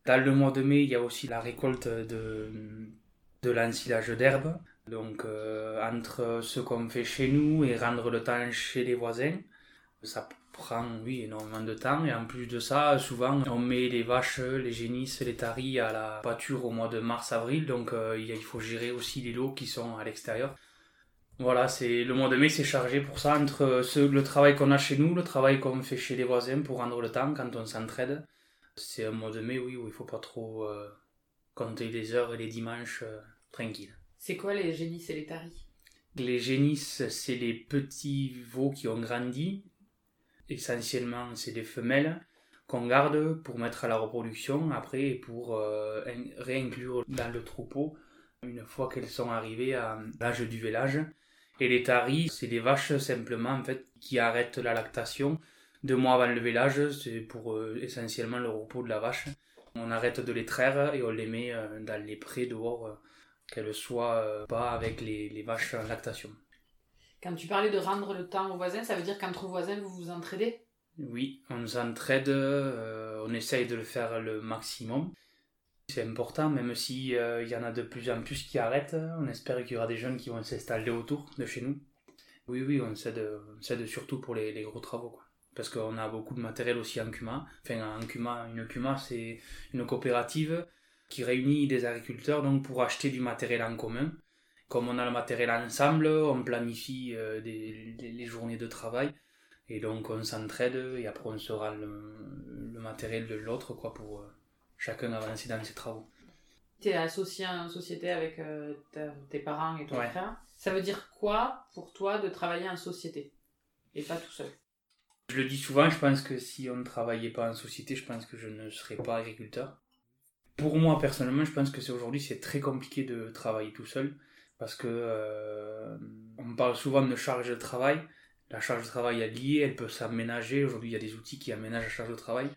Dans 0.07 0.23
le 0.23 0.35
mois 0.35 0.51
de 0.51 0.63
mai, 0.63 0.85
il 0.85 0.91
y 0.91 0.95
a 0.95 1.03
aussi 1.03 1.27
la 1.27 1.41
récolte 1.41 1.89
de, 1.89 2.51
de 3.43 3.51
l'ensilage 3.51 4.11
d'herbe, 4.11 4.59
donc 4.89 5.25
euh, 5.25 5.83
entre 5.83 6.41
ce 6.43 6.61
qu'on 6.61 6.89
fait 6.89 7.05
chez 7.05 7.29
nous 7.29 7.65
et 7.65 7.77
rendre 7.77 8.11
le 8.11 8.23
temps 8.23 8.51
chez 8.53 8.85
les 8.85 8.95
voisins, 8.95 9.39
ça 10.03 10.29
prend 10.55 10.87
oui 11.05 11.23
énormément 11.23 11.61
de 11.61 11.75
temps. 11.75 12.05
Et 12.07 12.15
en 12.15 12.25
plus 12.25 12.47
de 12.47 12.59
ça 12.59 12.99
souvent 12.99 13.43
on 13.51 13.59
met 13.59 13.89
les 13.89 14.03
vaches 14.03 14.39
les 14.39 14.73
génisses 14.73 15.21
les 15.21 15.37
taris 15.37 15.79
à 15.79 15.93
la 15.93 16.21
pâture 16.23 16.65
au 16.65 16.71
mois 16.71 16.89
de 16.89 17.01
mars 17.01 17.33
avril 17.33 17.67
donc 17.67 17.93
euh, 17.93 18.19
il 18.19 18.43
faut 18.43 18.61
gérer 18.61 18.91
aussi 18.91 19.21
les 19.21 19.33
lots 19.33 19.53
qui 19.53 19.67
sont 19.67 19.97
à 19.99 20.05
l'extérieur. 20.05 20.55
Voilà 21.39 21.69
c'est 21.69 22.05
le 22.05 22.15
mois 22.15 22.29
de 22.29 22.37
mai 22.37 22.49
c'est 22.49 22.65
chargé 22.65 23.01
pour 23.01 23.19
ça 23.19 23.39
entre 23.39 23.83
ce, 23.83 24.01
le 24.01 24.23
travail 24.23 24.55
qu'on 24.57 24.71
a 24.71 24.79
chez 24.79 24.97
nous 24.97 25.15
le 25.15 25.25
travail 25.25 25.61
qu'on 25.61 25.83
fait 25.83 25.97
chez 25.97 26.17
les 26.17 26.25
voisins 26.25 26.63
pour 26.63 26.79
rendre 26.79 27.01
le 27.03 27.11
temps 27.11 27.35
quand 27.35 27.55
on 27.57 27.67
s'entraide. 27.67 28.25
C'est 28.77 29.05
un 29.05 29.11
mois 29.11 29.31
de 29.31 29.41
mai 29.41 29.59
oui 29.59 29.77
où 29.77 29.87
il 29.87 29.93
faut 29.93 30.05
pas 30.05 30.19
trop 30.19 30.65
euh, 30.65 30.89
compter 31.55 31.89
les 31.89 32.15
heures 32.15 32.33
et 32.35 32.39
les 32.39 32.49
dimanches 32.49 33.03
euh, 33.03 33.21
tranquilles. 33.53 33.97
C'est 34.19 34.37
quoi 34.37 34.55
les 34.55 34.73
génisses 34.73 35.11
et 35.11 35.15
les 35.15 35.27
taris? 35.27 35.67
Les 36.17 36.39
génisses, 36.39 37.09
c'est 37.09 37.35
les 37.35 37.55
petits 37.55 38.41
veaux 38.53 38.71
qui 38.71 38.87
ont 38.87 39.01
grandi 39.01 39.65
essentiellement 40.49 41.35
c'est 41.35 41.53
des 41.53 41.63
femelles 41.63 42.21
qu'on 42.67 42.87
garde 42.87 43.43
pour 43.43 43.59
mettre 43.59 43.85
à 43.85 43.89
la 43.89 43.97
reproduction 43.97 44.71
après 44.71 45.15
pour 45.15 45.57
euh, 45.57 46.03
réinclure 46.39 47.05
dans 47.09 47.31
le 47.31 47.45
troupeau 47.45 47.97
une 48.43 48.65
fois 48.65 48.89
qu'elles 48.89 49.09
sont 49.09 49.31
arrivées 49.31 49.75
à 49.75 49.99
l'âge 50.21 50.41
du 50.41 50.61
vélage. 50.61 50.99
Et 51.61 51.69
les 51.69 51.83
taris, 51.83 52.29
c'est 52.29 52.47
des 52.47 52.59
vaches 52.61 52.97
simplement 52.97 53.51
en 53.51 53.63
fait 53.63 53.87
qui 54.01 54.19
arrêtent 54.19 54.59
la 54.59 54.75
lactation 54.75 55.41
deux 55.83 55.97
mois 55.97 56.15
avant 56.15 56.33
le 56.33 56.41
vélage, 56.41 56.91
c'est 56.91 57.21
pour 57.21 57.55
euh, 57.55 57.79
essentiellement 57.83 58.39
le 58.39 58.49
repos 58.49 58.83
de 58.83 58.89
la 58.89 59.01
vache. 59.01 59.27
On 59.75 59.91
arrête 59.91 60.21
de 60.21 60.33
les 60.33 60.47
traire 60.47 60.95
et 60.95 61.03
on 61.03 61.11
les 61.11 61.27
met 61.27 61.53
euh, 61.53 61.81
dans 61.81 62.03
les 62.03 62.17
prés 62.17 62.47
dehors, 62.47 62.99
qu'elles 63.53 63.75
soient 63.75 64.47
pas 64.49 64.71
avec 64.71 65.03
les 65.03 65.43
vaches 65.43 65.75
en 65.75 65.87
lactation. 65.87 66.31
Quand 67.25 67.35
tu 67.35 67.47
parlais 67.47 67.71
de 67.71 67.79
rendre 67.79 68.13
le 68.13 68.29
temps 68.29 68.53
aux 68.53 68.59
voisins, 68.59 68.85
ça 68.85 68.95
veut 68.95 69.03
dire 69.03 69.17
qu'entre 69.19 69.47
voisins, 69.47 69.81
vous 69.81 69.89
vous 69.89 70.11
entraidez? 70.11 70.61
Oui, 70.99 71.43
on 71.49 71.67
s'entraide, 71.67 72.29
euh, 72.29 73.25
on 73.27 73.33
essaye 73.33 73.67
de 73.67 73.75
le 73.75 73.83
faire 73.83 74.21
le 74.21 74.43
maximum. 74.43 75.11
C'est 75.89 76.03
important, 76.03 76.51
même 76.51 76.75
s'il 76.75 77.15
euh, 77.15 77.43
il 77.43 77.49
y 77.49 77.57
en 77.57 77.63
a 77.63 77.73
de 77.73 77.81
plus 77.81 78.11
en 78.11 78.23
plus 78.23 78.43
qui 78.43 78.59
arrêtent. 78.59 78.97
On 79.19 79.27
espère 79.27 79.65
qu'il 79.65 79.73
y 79.73 79.77
aura 79.79 79.87
des 79.87 79.97
jeunes 79.97 80.19
qui 80.19 80.29
vont 80.29 80.43
s'installer 80.43 80.91
autour 80.91 81.31
de 81.39 81.47
chez 81.47 81.63
nous. 81.63 81.81
Oui, 82.47 82.61
oui, 82.61 82.83
on 82.83 82.95
s'aide, 82.95 83.27
surtout 83.87 84.21
pour 84.21 84.35
les, 84.35 84.61
gros 84.63 84.81
travaux. 84.81 85.19
Parce 85.57 85.71
qu'on 85.71 85.97
a 85.97 86.11
beaucoup 86.11 86.35
de 86.35 86.41
matériel 86.41 86.77
aussi 86.77 87.01
en 87.01 87.11
CUMA. 87.11 87.47
Enfin, 87.65 87.99
en 87.99 88.05
CUMA, 88.05 88.49
une 88.55 88.67
CUMA, 88.67 88.99
c'est 88.99 89.41
une 89.73 89.87
coopérative 89.87 90.67
qui 91.09 91.25
réunit 91.25 91.69
des 91.69 91.87
agriculteurs 91.87 92.43
donc 92.43 92.67
pour 92.67 92.83
acheter 92.83 93.09
du 93.09 93.21
matériel 93.21 93.63
en 93.63 93.77
commun 93.77 94.13
comme 94.75 94.89
on 94.89 94.99
a 94.99 95.05
le 95.05 95.13
matériel 95.13 95.53
ensemble, 95.53 96.09
on 96.09 96.43
planifie 96.43 97.15
euh, 97.15 97.39
les 97.41 98.27
journées 98.27 98.57
de 98.57 98.67
travail. 98.67 99.15
Et 99.69 99.79
donc 99.79 100.11
on 100.11 100.25
s'entraide 100.25 100.75
et 100.99 101.07
après 101.07 101.29
on 101.29 101.39
sera 101.39 101.73
le, 101.73 102.81
matériel 102.81 103.29
de 103.29 103.37
l'autre 103.37 103.73
quoi 103.73 103.95
pour 103.95 104.19
euh, 104.19 104.27
chacun 104.77 105.13
avancer 105.13 105.49
dans 105.49 105.63
ses 105.63 105.75
travaux. 105.75 106.11
Tu 106.81 106.89
es 106.89 106.95
associé 106.95 107.47
en 107.47 107.69
société 107.69 108.11
avec 108.11 108.41
euh, 108.41 108.75
tes 109.31 109.39
parents 109.39 109.77
et 109.77 109.87
ton 109.87 109.95
frère. 109.95 110.37
Ça 110.57 110.75
veut 110.75 110.83
dire 110.83 111.09
quoi 111.21 111.69
pour 111.73 111.93
toi 111.93 112.19
de 112.19 112.29
travailler 112.29 112.69
en 112.69 112.77
société 112.77 113.33
et 113.95 114.03
pas 114.03 114.17
tout 114.17 114.33
seul? 114.33 114.51
Je 115.31 115.41
le 115.41 115.49
dis 115.49 115.57
souvent, 115.57 115.89
je 115.89 115.99
pense 116.01 116.21
que 116.21 116.37
si 116.37 116.69
on 116.69 116.77
ne 116.79 116.85
travaillait 116.85 117.31
pas 117.31 117.49
en 117.49 117.55
société, 117.55 117.95
je 117.95 118.05
pense 118.05 118.27
que 118.27 118.37
je 118.37 118.49
ne 118.49 118.71
serais 118.71 118.97
pas 118.97 119.19
agriculteur. 119.19 119.81
Pour 120.57 120.77
moi 120.79 120.99
personnellement, 120.99 121.45
je 121.45 121.53
pense 121.53 121.71
que 121.71 121.81
c'est 121.81 121.93
aujourd'hui 121.93 122.21
c'est 122.21 122.41
très 122.41 122.59
compliqué 122.59 123.05
de 123.05 123.29
travailler 123.29 123.73
tout 123.73 123.87
seul 123.87 124.19
parce 124.59 124.75
que 124.75 124.89
euh, 124.89 125.97
on 126.39 126.55
parle 126.55 126.77
souvent 126.77 127.03
de 127.03 127.17
charge 127.17 127.49
de 127.49 127.55
travail. 127.55 128.01
La 128.51 128.61
charge 128.61 128.83
de 128.83 128.89
travail 128.89 129.21
est 129.21 129.31
liée, 129.31 129.61
elle 129.65 129.75
peut 129.75 129.89
s'aménager. 129.89 130.65
Aujourd'hui, 130.65 130.91
il 130.91 130.93
y 130.93 130.97
a 130.97 131.01
des 131.01 131.15
outils 131.15 131.39
qui 131.39 131.53
aménagent 131.53 131.85
la 131.85 131.89
charge 131.89 132.11
de 132.11 132.15
travail. 132.15 132.49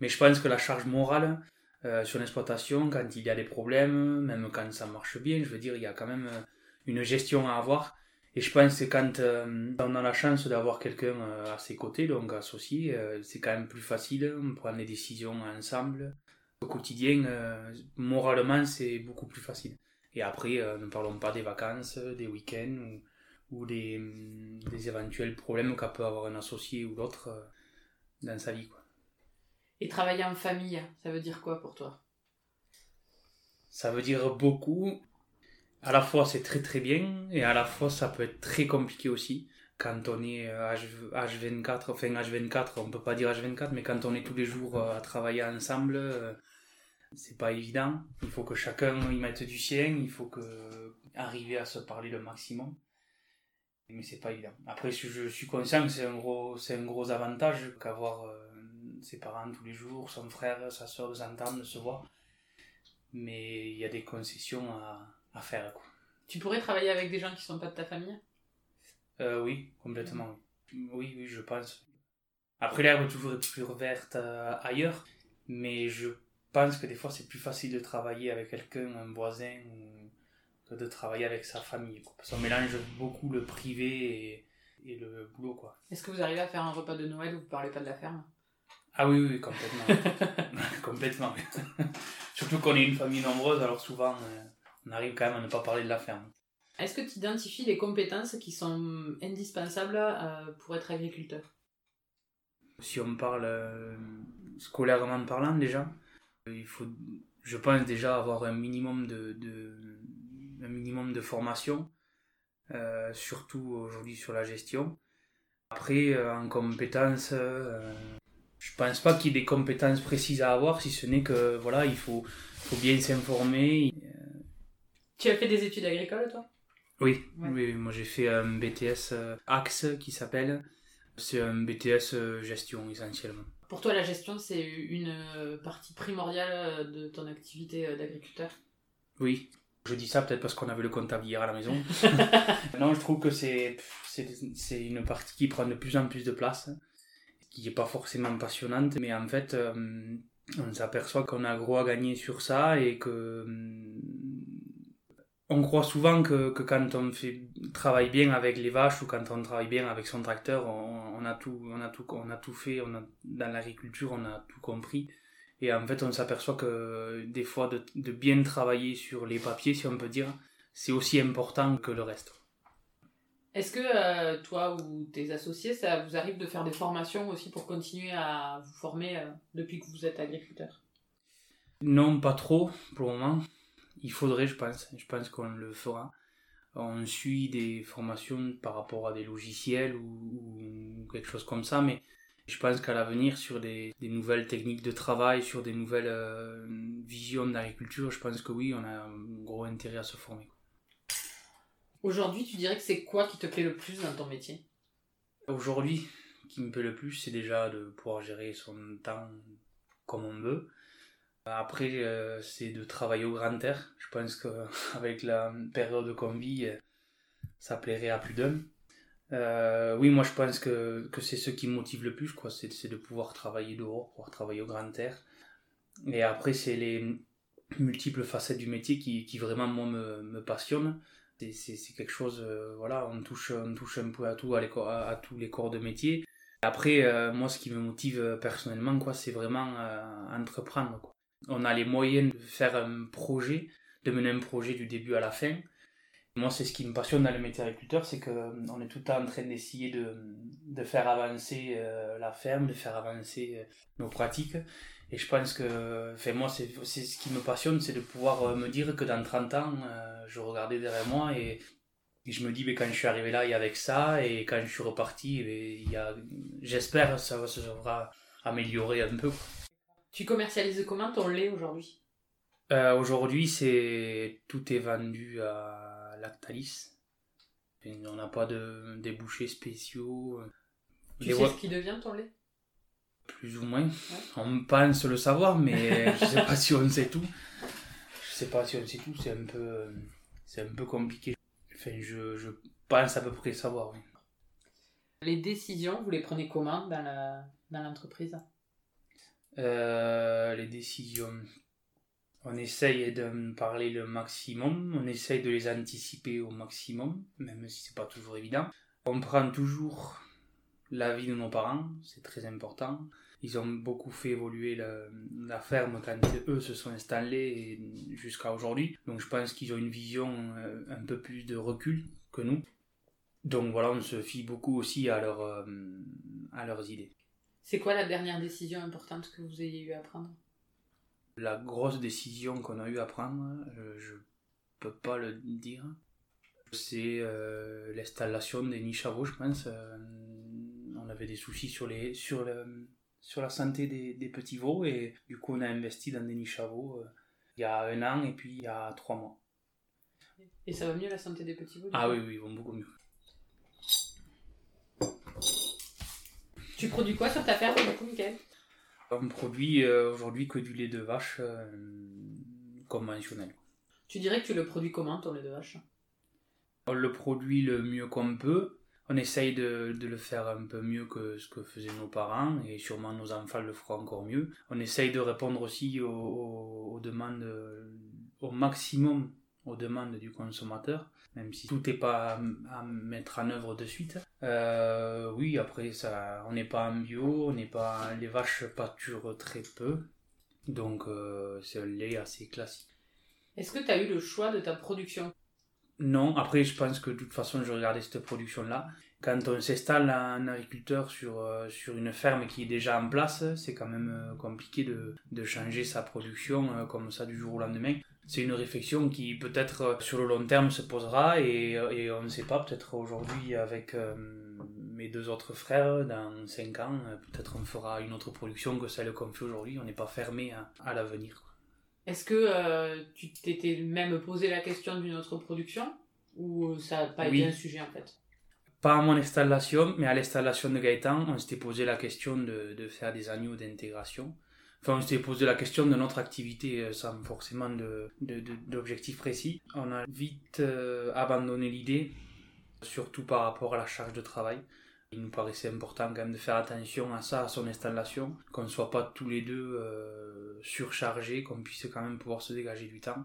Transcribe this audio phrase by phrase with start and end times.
[0.00, 1.40] Mais je pense que la charge morale
[1.84, 5.48] euh, sur l'exploitation, quand il y a des problèmes, même quand ça marche bien, je
[5.48, 6.40] veux dire, il y a quand même euh,
[6.86, 7.96] une gestion à avoir.
[8.36, 9.20] Et je pense que quand
[9.78, 11.14] on a la chance d'avoir quelqu'un
[11.46, 16.16] à ses côtés, donc associé, c'est quand même plus facile, on prend des décisions ensemble.
[16.60, 17.24] Au quotidien,
[17.96, 19.76] moralement, c'est beaucoup plus facile.
[20.14, 23.00] Et après, euh, ne parlons pas des vacances, des week-ends
[23.50, 24.00] ou, des,
[24.86, 27.42] éventuels problèmes qu'a peut avoir un associé ou l'autre euh,
[28.22, 28.68] dans sa vie.
[28.68, 28.80] Quoi.
[29.80, 32.00] Et travailler en famille, ça veut dire quoi pour toi?
[33.68, 35.02] Ça veut dire beaucoup.
[35.82, 38.66] À la fois, c'est très très bien, et à la fois, ça peut être très
[38.66, 39.48] compliqué aussi.
[39.76, 44.04] Quand on est H, euh, 24 enfin H24, on peut pas dire H24, mais quand
[44.04, 46.38] on est tous les jours à travailler ensemble,
[47.16, 48.02] c'est pas évident.
[48.22, 52.10] Il faut que chacun y mette du sien, il faut que arriver à se parler
[52.10, 52.74] le maximum.
[53.88, 54.52] Mais c'est pas évident.
[54.66, 58.48] Après, je suis conscient que c'est un gros, c'est un gros avantage qu'avoir euh,
[59.02, 62.04] ses parents tous les jours, son frère, sa soeur, de s'entendre, de se voir.
[63.12, 65.72] Mais il y a des concessions à, à faire.
[65.74, 65.82] Quoi.
[66.26, 68.18] Tu pourrais travailler avec des gens qui sont pas de ta famille?
[69.20, 70.38] Euh, Oui, complètement.
[70.72, 71.14] Oui.
[71.16, 71.86] oui, je pense.
[72.60, 75.04] Après, l'herbe est toujours plus verte euh, ailleurs,
[75.46, 76.08] mais je
[76.54, 79.56] pense que des fois c'est plus facile de travailler avec quelqu'un, un voisin,
[80.68, 82.02] que de travailler avec sa famille.
[82.16, 84.48] Parce qu'on mélange beaucoup le privé
[84.84, 85.54] et, le boulot.
[85.54, 85.78] quoi.
[85.90, 87.86] Est-ce que vous arrivez à faire un repas de Noël où vous parlez pas de
[87.86, 88.22] la ferme?
[88.94, 90.12] Ah oui, oui, complètement.
[90.82, 91.34] complètement.
[92.34, 94.44] Surtout qu'on est une famille nombreuse, alors souvent euh,
[94.86, 96.30] on arrive quand même à ne pas parler de la ferme.
[96.78, 101.42] Est-ce que tu identifies les compétences qui sont indispensables euh, pour être agriculteur?
[102.80, 103.96] Si on parle euh,
[104.58, 105.88] scolairement parlant déjà,
[106.46, 106.86] il faut,
[107.42, 109.76] je pense déjà avoir un minimum de, de
[110.62, 111.90] un minimum de formation,
[112.70, 114.98] euh, surtout aujourd'hui sur la gestion.
[115.70, 120.90] Après, en compétences, je pense pas qu'il y ait des compétences précises à avoir, si
[120.90, 122.24] ce n'est que voilà, il faut,
[122.54, 123.92] faut bien s'informer.
[125.18, 126.48] Tu as fait des études agricoles, toi?
[127.00, 129.14] Oui, oui, moi j'ai fait un BTS
[129.46, 130.62] Axe qui s'appelle.
[131.16, 133.44] C'est un BTS gestion essentiellement.
[133.74, 138.48] Pour toi, la gestion, c'est une partie primordiale de ton activité d'agriculteur?
[139.18, 139.50] Oui.
[139.84, 141.74] Je dis ça peut-être parce qu'on avait le comptable hier à la maison.
[142.78, 143.76] non, je trouve que c'est,
[144.70, 146.70] une partie qui prend de plus en plus de place,
[147.50, 149.74] qui n'est pas forcément passionnante, mais en fait, euh,
[150.56, 153.44] on s'aperçoit qu'on a gros à gagner sur ça et que
[155.50, 159.30] on croit souvent que, que, quand on fait travaille bien avec les vaches ou quand
[159.30, 162.36] on travaille bien avec son tracteur, on, on a tout, on a tout, on a
[162.36, 162.80] tout fait.
[162.80, 165.10] On a, dans l'agriculture, on a tout compris.
[165.60, 169.74] Et en fait, on s'aperçoit que des fois, de, de, bien travailler sur les papiers,
[169.74, 170.28] si on peut dire,
[170.72, 172.34] c'est aussi important que le reste.
[173.54, 177.50] Est-ce que euh, toi ou tes associés, ça vous arrive de faire des formations aussi
[177.50, 180.80] pour continuer à vous former euh, depuis que vous êtes agriculteur?
[181.80, 183.42] Non, pas trop pour le moment.
[184.04, 184.86] Il faudrait, je pense.
[184.96, 186.12] Je pense qu'on le fera.
[186.74, 191.80] On suit des formations par rapport à des logiciels ou, ou quelque chose comme ça,
[191.80, 192.02] mais
[192.46, 196.66] je pense qu'à l'avenir, sur des, des, nouvelles techniques de travail, sur des nouvelles euh,
[197.06, 200.50] visions d'agriculture, je pense que oui, on a un gros intérêt à se former.
[202.02, 204.66] Aujourd'hui, tu dirais que c'est quoi qui te plaît le plus dans ton métier?
[205.48, 206.06] Aujourd'hui,
[206.50, 209.30] qui me plaît le plus, c'est déjà de pouvoir gérer son temps
[210.04, 210.68] comme on veut.
[211.46, 213.94] Après, euh, c'est de travailler au grand air.
[213.98, 216.70] Je pense qu'avec la période qu'on vit,
[217.58, 218.60] ça plairait à plus d'un.
[219.32, 222.50] Euh, oui, moi je pense que, que c'est ce qui me motive le plus, quoi.
[222.50, 225.24] C'est, de pouvoir travailler dehors, pouvoir travailler au grand air.
[226.06, 227.18] Et après, c'est les
[227.78, 231.00] multiples facettes du métier qui, vraiment, moi, me, me passionnent.
[231.38, 235.20] C'est, c'est, quelque chose, euh, voilà, on touche, on touche un peu à tout, à,
[235.22, 236.24] tous les corps de métier.
[236.62, 239.74] Après, euh, moi, ce qui me motive personnellement, quoi, c'est vraiment
[240.32, 241.13] entreprendre, quoi.
[241.48, 243.68] On a les moyens de faire un projet,
[244.04, 245.56] de mener un projet du début à la fin.
[246.36, 249.04] Moi, c'est ce qui me passionne dans le métier agriculteur, c'est qu'on est tout le
[249.04, 250.16] temps en train d'essayer de,
[250.66, 253.64] de, faire avancer euh, la ferme, de faire avancer euh,
[254.00, 254.56] nos pratiques.
[255.12, 256.66] Et je pense que, enfin, moi, c'est
[257.04, 259.74] ce qui me passionne, c'est de pouvoir euh, me dire que dans 30 ans,
[260.26, 261.60] je regardais derrière moi et,
[262.26, 264.60] je me dis, mais quand je suis arrivé là, il y avait ça, et quand
[264.64, 266.16] je suis reparti, il y a,
[266.62, 268.10] j'espère, ça se sera
[268.44, 269.30] amélioré un peu.
[270.14, 272.00] Tu commercialises comment ton lait aujourd'hui?
[272.70, 276.92] Aujourd'hui, c'est tout est vendu à Lactalis.
[277.84, 280.40] on n'a pas de débouchés spéciaux.
[281.18, 282.32] Tu sais ce qui devient ton lait?
[283.26, 283.90] Plus ou moins.
[284.36, 287.26] On pense le savoir, mais je sais pas si on sait tout.
[288.22, 289.92] Je sais pas si on sait tout, c'est un peu,
[290.46, 291.34] c'est un peu compliqué.
[291.74, 292.50] Enfin, je, je
[292.86, 293.98] pense à peu près savoir, oui.
[295.22, 298.34] Les décisions, vous les prenez comment dans l'entreprise?
[298.34, 298.53] euh,
[299.56, 301.32] Les décisions,
[302.44, 307.84] on essaye de parler le maximum, on essaye de les anticiper au maximum, même si
[307.84, 308.66] c'est pas toujours évident.
[309.06, 310.20] On prend toujours
[310.90, 313.06] l'avis de nos parents, c'est très important.
[313.42, 317.80] Ils ont beaucoup fait évoluer la, ferme quand eux se sont installés
[318.12, 318.96] jusqu'à aujourd'hui.
[319.06, 322.62] Donc je pense qu'ils ont une vision euh, un peu plus de recul que nous.
[323.44, 325.98] Donc voilà, on se fie beaucoup aussi à, euh,
[326.52, 327.10] à leurs idées.
[327.64, 330.30] C'est quoi la dernière décision importante que vous ayez eu à prendre?
[331.36, 334.14] La grosse décision qu'on a eu à prendre, euh, je
[334.78, 335.82] peux pas le dire.
[336.72, 339.66] C'est euh, l'installation des niches à veau, je pense.
[339.66, 339.96] Euh,
[340.96, 342.86] on avait des soucis sur, les, sur, le,
[343.20, 346.34] sur la santé des, des, petits veaux et du coup on a investi dans des
[346.34, 347.04] niches à veau
[347.56, 349.40] il y a un an et puis il y a trois mois.
[350.66, 352.72] Et ça va mieux la santé des petits veaux Ah oui, oui, ils vont beaucoup
[352.72, 352.88] mieux.
[356.84, 358.36] Tu produis quoi sur ta ferme du coup, Michael?
[359.10, 361.64] On produit euh, aujourd'hui que du lait de vache euh,
[362.88, 363.54] conventionnel.
[364.06, 365.78] Tu dirais que tu le produis comment ton lait de vache?
[366.86, 368.80] On le produit le mieux qu'on peut.
[369.08, 372.76] On essaye de, le faire un peu mieux que ce que faisaient nos parents et
[372.76, 374.52] sûrement nos enfants le feront encore mieux.
[374.68, 377.46] On essaye de répondre aussi aux demandes
[378.40, 379.32] au maximum
[379.66, 384.18] aux demandes du consommateur, même si tout n'est pas à, mettre en œuvre de suite.
[384.42, 389.36] Euh, oui, après, ça, on n'est pas en bio, on n'est pas, les vaches pâturent
[389.38, 390.04] très peu,
[390.68, 392.90] donc euh, c'est un lait assez classique.
[393.56, 395.32] Est-ce que tu as eu le choix de ta production?
[396.00, 398.88] Non, après, je pense que de toute façon, je regardais cette production-là.
[399.22, 403.54] Quand on s'installe en agriculteur sur, euh, sur une ferme qui est déjà en place,
[403.54, 407.94] c'est quand même compliqué de, de changer sa production comme ça du jour au lendemain
[408.26, 412.10] c'est une réflexion qui peut-être euh, sur le long terme se posera et, euh, et
[412.10, 414.14] on ne sait pas, peut-être aujourd'hui avec euh,
[414.94, 417.00] mes deux autres frères, dans 5 ans,
[417.32, 419.78] peut-être on fera une autre production que celle qu'on fait aujourd'hui.
[419.78, 421.42] On n'est pas fermé à, à l'avenir.
[422.06, 425.92] Est-ce que tu t'étais même posé la question d'une autre production?
[426.36, 428.14] Ou ça n'a pas été un sujet en fait?
[428.80, 432.74] Pas à mon installation, mais à l'installation de Gaëtan, on s'était posé la question de,
[432.76, 434.34] de faire des agneaux d'intégration.
[434.86, 437.70] Enfin, on s'était posé la question de notre activité sans forcément
[438.20, 439.62] d'objectif de, précis.
[439.74, 440.62] On a vite
[441.14, 442.12] abandonné l'idée
[442.84, 444.60] surtout par rapport à la charge de travail.
[445.12, 448.64] Il nous paraissait important quand même de faire attention à ça, à son installation, qu'on
[448.64, 452.88] ne soit pas tous les deux euh, surchargés, qu'on puisse quand même pouvoir se dégager
[452.88, 453.24] du temps.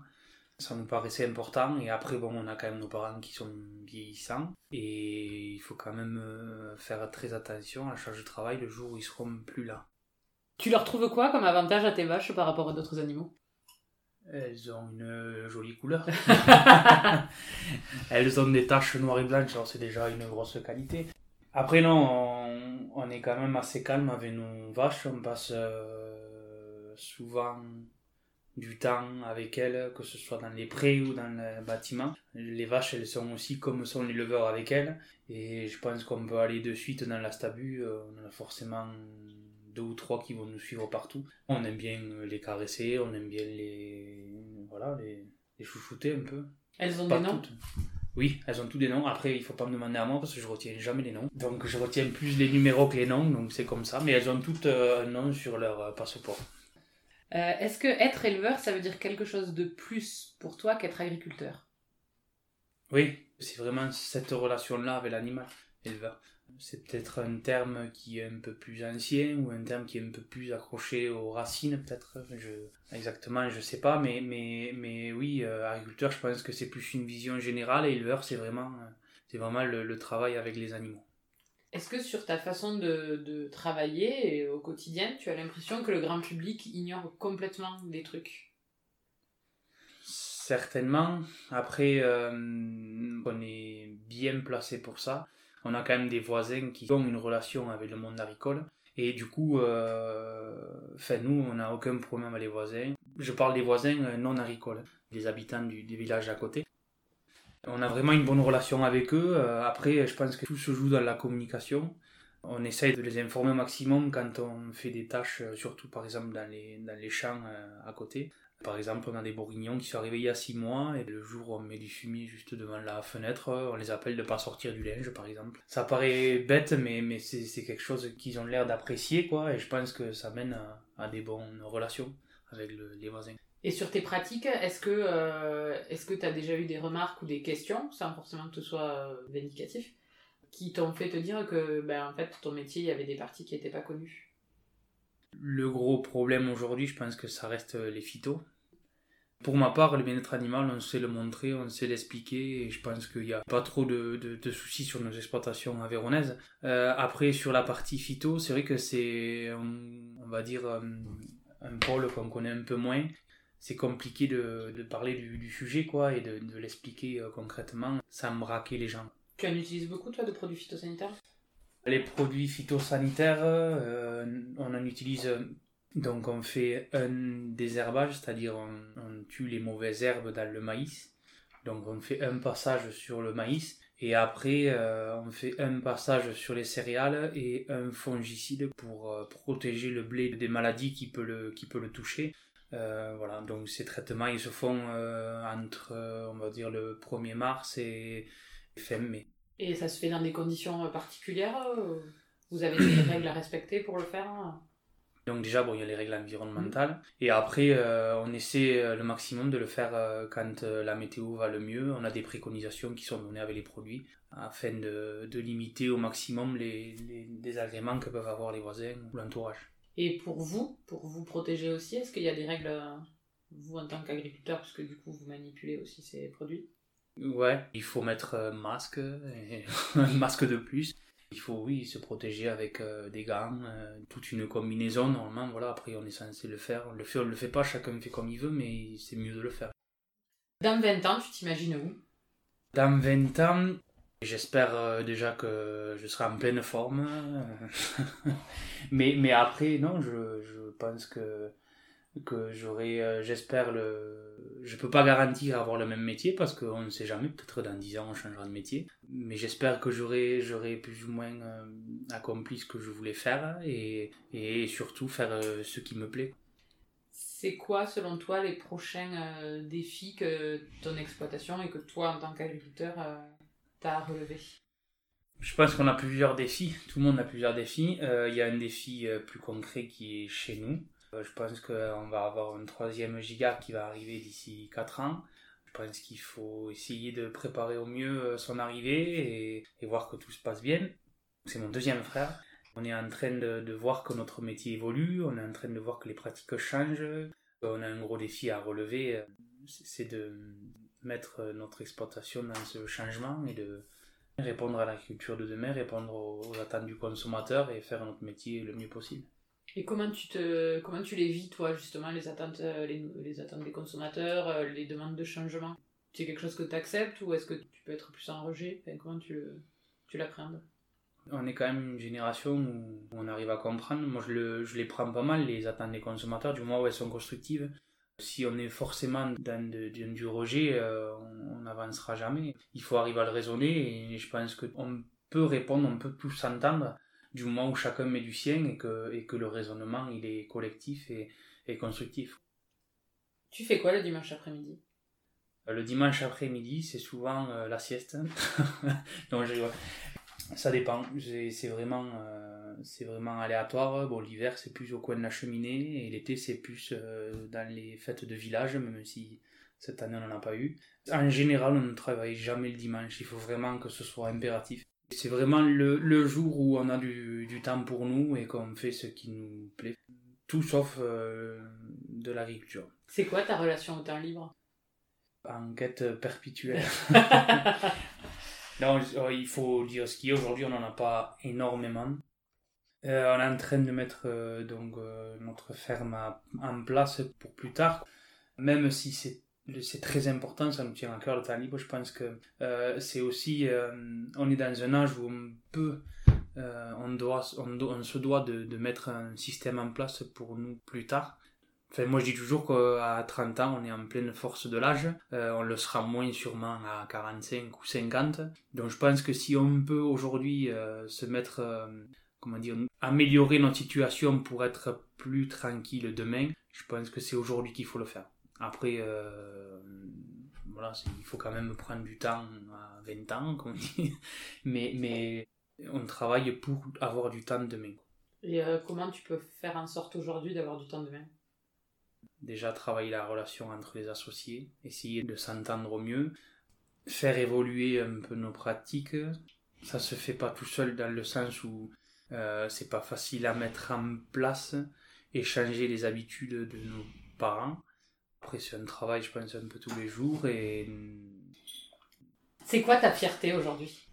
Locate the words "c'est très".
389.82-390.28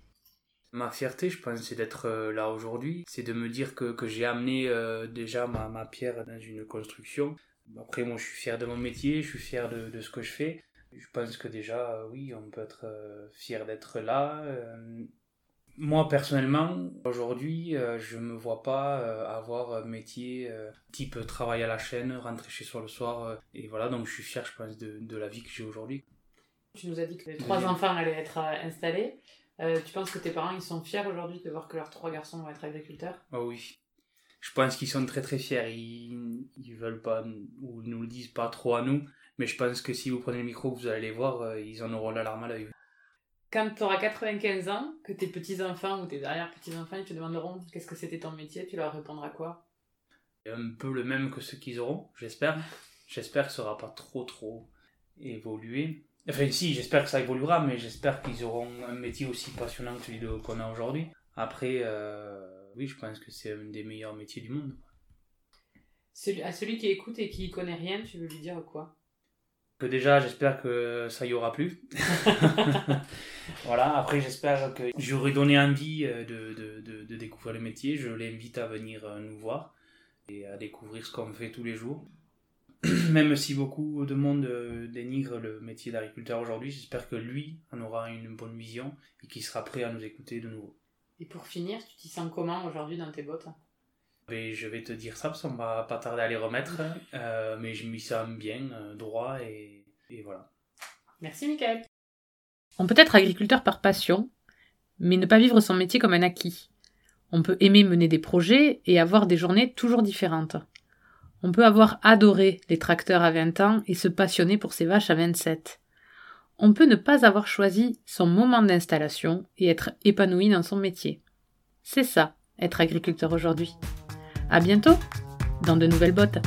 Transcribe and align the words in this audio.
Ma 0.72 0.90
fierté, 0.90 1.30
je 1.30 1.40
pense, 1.40 1.62
c'est 1.62 1.74
d'être 1.74 2.06
euh, 2.06 2.32
là 2.32 2.50
aujourd'hui. 2.50 3.04
C'est 3.08 3.22
de 3.22 3.32
me 3.32 3.48
dire 3.48 3.74
que, 3.74 3.92
que 3.92 4.06
j'ai 4.06 4.24
amené 4.24 4.68
euh, 4.68 5.06
déjà 5.06 5.46
ma, 5.46 5.68
ma, 5.68 5.86
pierre 5.86 6.24
dans 6.26 6.38
une 6.38 6.66
construction. 6.66 7.36
Après, 7.78 8.04
moi, 8.04 8.16
je 8.16 8.24
suis 8.24 8.36
fier 8.36 8.58
de 8.58 8.66
mon 8.66 8.76
métier, 8.76 9.22
je 9.22 9.28
suis 9.28 9.38
fier 9.38 9.68
de, 9.68 9.88
de 9.88 10.00
ce 10.00 10.10
que 10.10 10.22
je 10.22 10.32
fais. 10.32 10.64
Je 10.92 11.06
pense 11.12 11.36
que 11.36 11.48
déjà, 11.48 11.92
euh, 11.92 12.08
oui, 12.10 12.34
on 12.34 12.50
peut 12.50 12.60
être 12.60 12.86
fier 13.32 13.64
d'être 13.64 14.00
là. 14.00 14.44
Moi 15.78 16.08
personnellement, 16.08 16.90
aujourd'hui, 17.04 17.76
euh, 17.76 17.98
je 17.98 18.16
me 18.16 18.34
vois 18.34 18.62
pas 18.62 19.00
euh, 19.00 19.28
avoir 19.28 19.74
un 19.74 19.84
métier 19.84 20.50
euh, 20.50 20.70
type 20.90 21.18
travail 21.26 21.62
à 21.62 21.66
la 21.66 21.76
chaîne, 21.76 22.16
rentrer 22.16 22.48
chez 22.48 22.64
soi 22.64 22.80
le 22.80 22.88
soir. 22.88 23.38
et 23.52 23.68
voilà, 23.68 23.88
donc 23.88 24.06
je 24.06 24.12
suis 24.14 24.22
fier, 24.22 24.44
je 24.44 24.56
pense, 24.56 24.78
de, 24.78 24.98
de 25.00 25.16
la 25.16 25.28
vie 25.28 25.42
que 25.42 25.50
j'ai 25.50 25.64
aujourd'hui. 25.64 26.04
Tu 26.74 26.88
nous 26.88 26.98
as 26.98 27.06
dit 27.06 27.18
que 27.18 27.30
les 27.30 27.36
trois 27.36 27.64
enfants 27.66 27.94
allaient 27.94 28.12
être 28.12 28.38
installés. 28.38 29.20
tu 29.58 29.92
penses 29.92 30.10
que 30.10 30.18
tes 30.18 30.30
parents, 30.30 30.54
ils 30.54 30.62
sont 30.62 30.82
fiers 30.82 31.06
aujourd'hui 31.06 31.40
de 31.42 31.50
voir 31.50 31.68
que 31.68 31.76
leurs 31.76 31.90
trois 31.90 32.10
garçons 32.10 32.42
vont 32.42 32.48
être 32.48 32.64
agriculteurs? 32.64 33.18
Oh 33.32 33.44
oui. 33.48 33.78
Je 34.40 34.52
pense 34.52 34.76
qu'ils 34.76 34.88
sont 34.88 35.04
très 35.04 35.22
très 35.22 35.38
fiers. 35.38 35.70
Ils, 35.70 36.46
ils 36.56 36.74
veulent 36.74 37.02
pas, 37.02 37.24
ou 37.60 37.82
ils 37.82 37.90
nous 37.90 38.02
le 38.02 38.08
disent 38.08 38.28
pas 38.28 38.48
trop 38.48 38.76
à 38.76 38.82
nous. 38.82 39.04
Mais 39.38 39.46
je 39.46 39.56
pense 39.56 39.82
que 39.82 39.92
si 39.92 40.08
vous 40.08 40.20
prenez 40.20 40.38
le 40.38 40.44
micro, 40.44 40.74
vous 40.74 40.86
allez 40.86 41.08
les 41.08 41.10
voir, 41.10 41.58
ils 41.58 41.82
en 41.82 41.92
auront 41.92 42.10
l'alarme 42.10 42.44
à 42.44 42.48
l'œil 42.48 42.68
quand 43.52 43.70
tu 43.74 43.82
auras 43.82 43.98
95 43.98 44.68
ans, 44.68 44.94
que 45.04 45.12
tes 45.12 45.26
petits-enfants 45.26 46.02
ou 46.02 46.06
tes 46.06 46.24
arrière-petits-enfants 46.24 46.96
ils 46.96 47.04
te 47.04 47.14
demanderont 47.14 47.60
qu'est-ce 47.72 47.86
que 47.86 47.96
c'était 47.96 48.18
ton 48.18 48.32
métier, 48.32 48.66
tu 48.66 48.76
leur 48.76 48.92
répondras 48.92 49.30
quoi? 49.30 49.68
Un 50.46 50.74
peu 50.78 50.92
le 50.92 51.04
même 51.04 51.30
que 51.30 51.40
ce 51.40 51.56
qu'ils 51.56 51.80
auront, 51.80 52.08
j'espère. 52.18 52.58
J'espère 53.08 53.46
que 53.46 53.52
ça 53.52 53.62
n'aura 53.62 53.78
pas 53.78 53.90
trop 53.90 54.24
trop 54.24 54.68
évolué. 55.20 56.08
Enfin 56.28 56.50
si, 56.50 56.74
j'espère 56.74 57.04
que 57.04 57.10
ça 57.10 57.20
évoluera, 57.20 57.64
mais 57.64 57.78
j'espère 57.78 58.20
qu'ils 58.20 58.42
auront 58.42 58.68
un 58.84 58.94
métier 58.94 59.26
aussi 59.26 59.52
passionnant 59.52 59.94
que 59.94 60.02
celui 60.02 60.20
qu'on 60.42 60.58
a 60.58 60.68
aujourd'hui. 60.72 61.06
Après, 61.36 61.82
euh, 61.84 62.40
oui, 62.74 62.88
je 62.88 62.96
pense 62.96 63.20
que 63.20 63.30
c'est 63.30 63.52
un 63.52 63.66
des 63.66 63.84
meilleurs 63.84 64.14
métiers 64.14 64.42
du 64.42 64.48
monde. 64.48 64.76
à 66.42 66.50
celui 66.50 66.78
qui 66.78 66.88
écoute 66.88 67.18
et 67.20 67.30
qui 67.30 67.50
connaît 67.50 67.76
rien, 67.76 68.02
tu 68.02 68.18
veux 68.18 68.26
lui 68.26 68.40
dire 68.40 68.60
quoi? 68.64 68.95
Que 69.78 69.86
déjà 69.86 70.20
j'espère 70.20 70.60
que 70.60 71.08
ça 71.10 71.26
y 71.26 71.32
aura 71.32 71.52
plus. 71.52 71.82
voilà, 73.64 73.96
après 73.96 74.20
j'espère 74.20 74.72
que 74.74 74.84
j'aurai 74.96 75.32
donné 75.32 75.58
envie 75.58 76.04
euh, 76.04 76.24
de, 76.24 76.54
de, 76.54 76.80
de, 76.80 77.04
de, 77.04 77.16
découvrir 77.16 77.54
le 77.54 77.60
métier. 77.60 77.96
Je 77.96 78.08
l'invite 78.08 78.58
à 78.58 78.66
venir 78.66 79.04
euh, 79.04 79.18
nous 79.18 79.38
voir 79.38 79.74
et 80.28 80.46
à 80.46 80.56
découvrir 80.56 81.04
ce 81.04 81.12
qu'on 81.12 81.32
fait 81.32 81.50
tous 81.50 81.64
les 81.64 81.74
jours. 81.74 82.08
Même 83.10 83.36
si 83.36 83.54
beaucoup 83.54 84.04
de 84.06 84.14
monde 84.14 84.46
euh, 84.46 84.86
dénigre 84.88 85.38
le 85.38 85.60
métier 85.60 85.92
d'agriculteur 85.92 86.40
aujourd'hui, 86.40 86.70
j'espère 86.70 87.08
que 87.08 87.16
lui 87.16 87.58
en 87.72 87.80
aura 87.80 88.10
une 88.10 88.34
bonne 88.34 88.56
vision 88.56 88.94
et 89.22 89.26
qu'il 89.26 89.42
sera 89.42 89.64
prêt 89.64 89.82
à 89.82 89.92
nous 89.92 90.04
écouter 90.04 90.40
de 90.40 90.48
nouveau. 90.48 90.78
Et 91.18 91.24
pour 91.24 91.46
finir, 91.46 91.78
tu 91.86 91.96
t'y 91.96 92.08
sens 92.08 92.30
comment 92.34 92.64
aujourd'hui 92.66 92.98
dans 92.98 93.10
tes 93.10 93.22
bottes? 93.22 93.46
Je 94.28 94.66
vais 94.66 94.82
te 94.82 94.92
dire 94.92 95.16
ça 95.16 95.28
parce 95.28 95.42
qu'on 95.42 95.50
va 95.50 95.84
pas 95.88 95.98
tarder 95.98 96.22
à 96.22 96.28
les 96.28 96.36
remettre, 96.36 96.82
euh, 97.14 97.56
mais 97.60 97.74
je 97.74 97.86
m'y 97.86 98.00
sens 98.00 98.28
bien, 98.28 98.70
euh, 98.72 98.94
droit 98.96 99.40
et, 99.40 99.86
et 100.10 100.22
voilà. 100.22 100.50
Merci 101.20 101.46
Michael. 101.46 101.84
On 102.78 102.88
peut 102.88 102.98
être 102.98 103.14
agriculteur 103.14 103.62
par 103.62 103.80
passion, 103.80 104.28
mais 104.98 105.16
ne 105.16 105.26
pas 105.26 105.38
vivre 105.38 105.60
son 105.60 105.74
métier 105.74 106.00
comme 106.00 106.12
un 106.12 106.22
acquis. 106.22 106.70
On 107.30 107.42
peut 107.42 107.56
aimer 107.60 107.84
mener 107.84 108.08
des 108.08 108.18
projets 108.18 108.80
et 108.84 108.98
avoir 108.98 109.28
des 109.28 109.36
journées 109.36 109.72
toujours 109.74 110.02
différentes. 110.02 110.56
On 111.44 111.52
peut 111.52 111.64
avoir 111.64 112.00
adoré 112.02 112.60
les 112.68 112.78
tracteurs 112.78 113.22
à 113.22 113.30
20 113.30 113.60
ans 113.60 113.82
et 113.86 113.94
se 113.94 114.08
passionner 114.08 114.58
pour 114.58 114.72
ses 114.72 114.86
vaches 114.86 115.10
à 115.10 115.14
27. 115.14 115.80
On 116.58 116.72
peut 116.72 116.86
ne 116.86 116.96
pas 116.96 117.24
avoir 117.24 117.46
choisi 117.46 118.00
son 118.06 118.26
moment 118.26 118.62
d'installation 118.62 119.46
et 119.56 119.68
être 119.68 119.90
épanoui 120.04 120.48
dans 120.48 120.64
son 120.64 120.76
métier. 120.76 121.22
C'est 121.84 122.02
ça, 122.02 122.34
être 122.58 122.80
agriculteur 122.80 123.32
aujourd'hui. 123.32 123.76
À 124.50 124.60
bientôt 124.60 124.96
dans 125.62 125.76
de 125.76 125.86
nouvelles 125.86 126.12
bottes. 126.12 126.38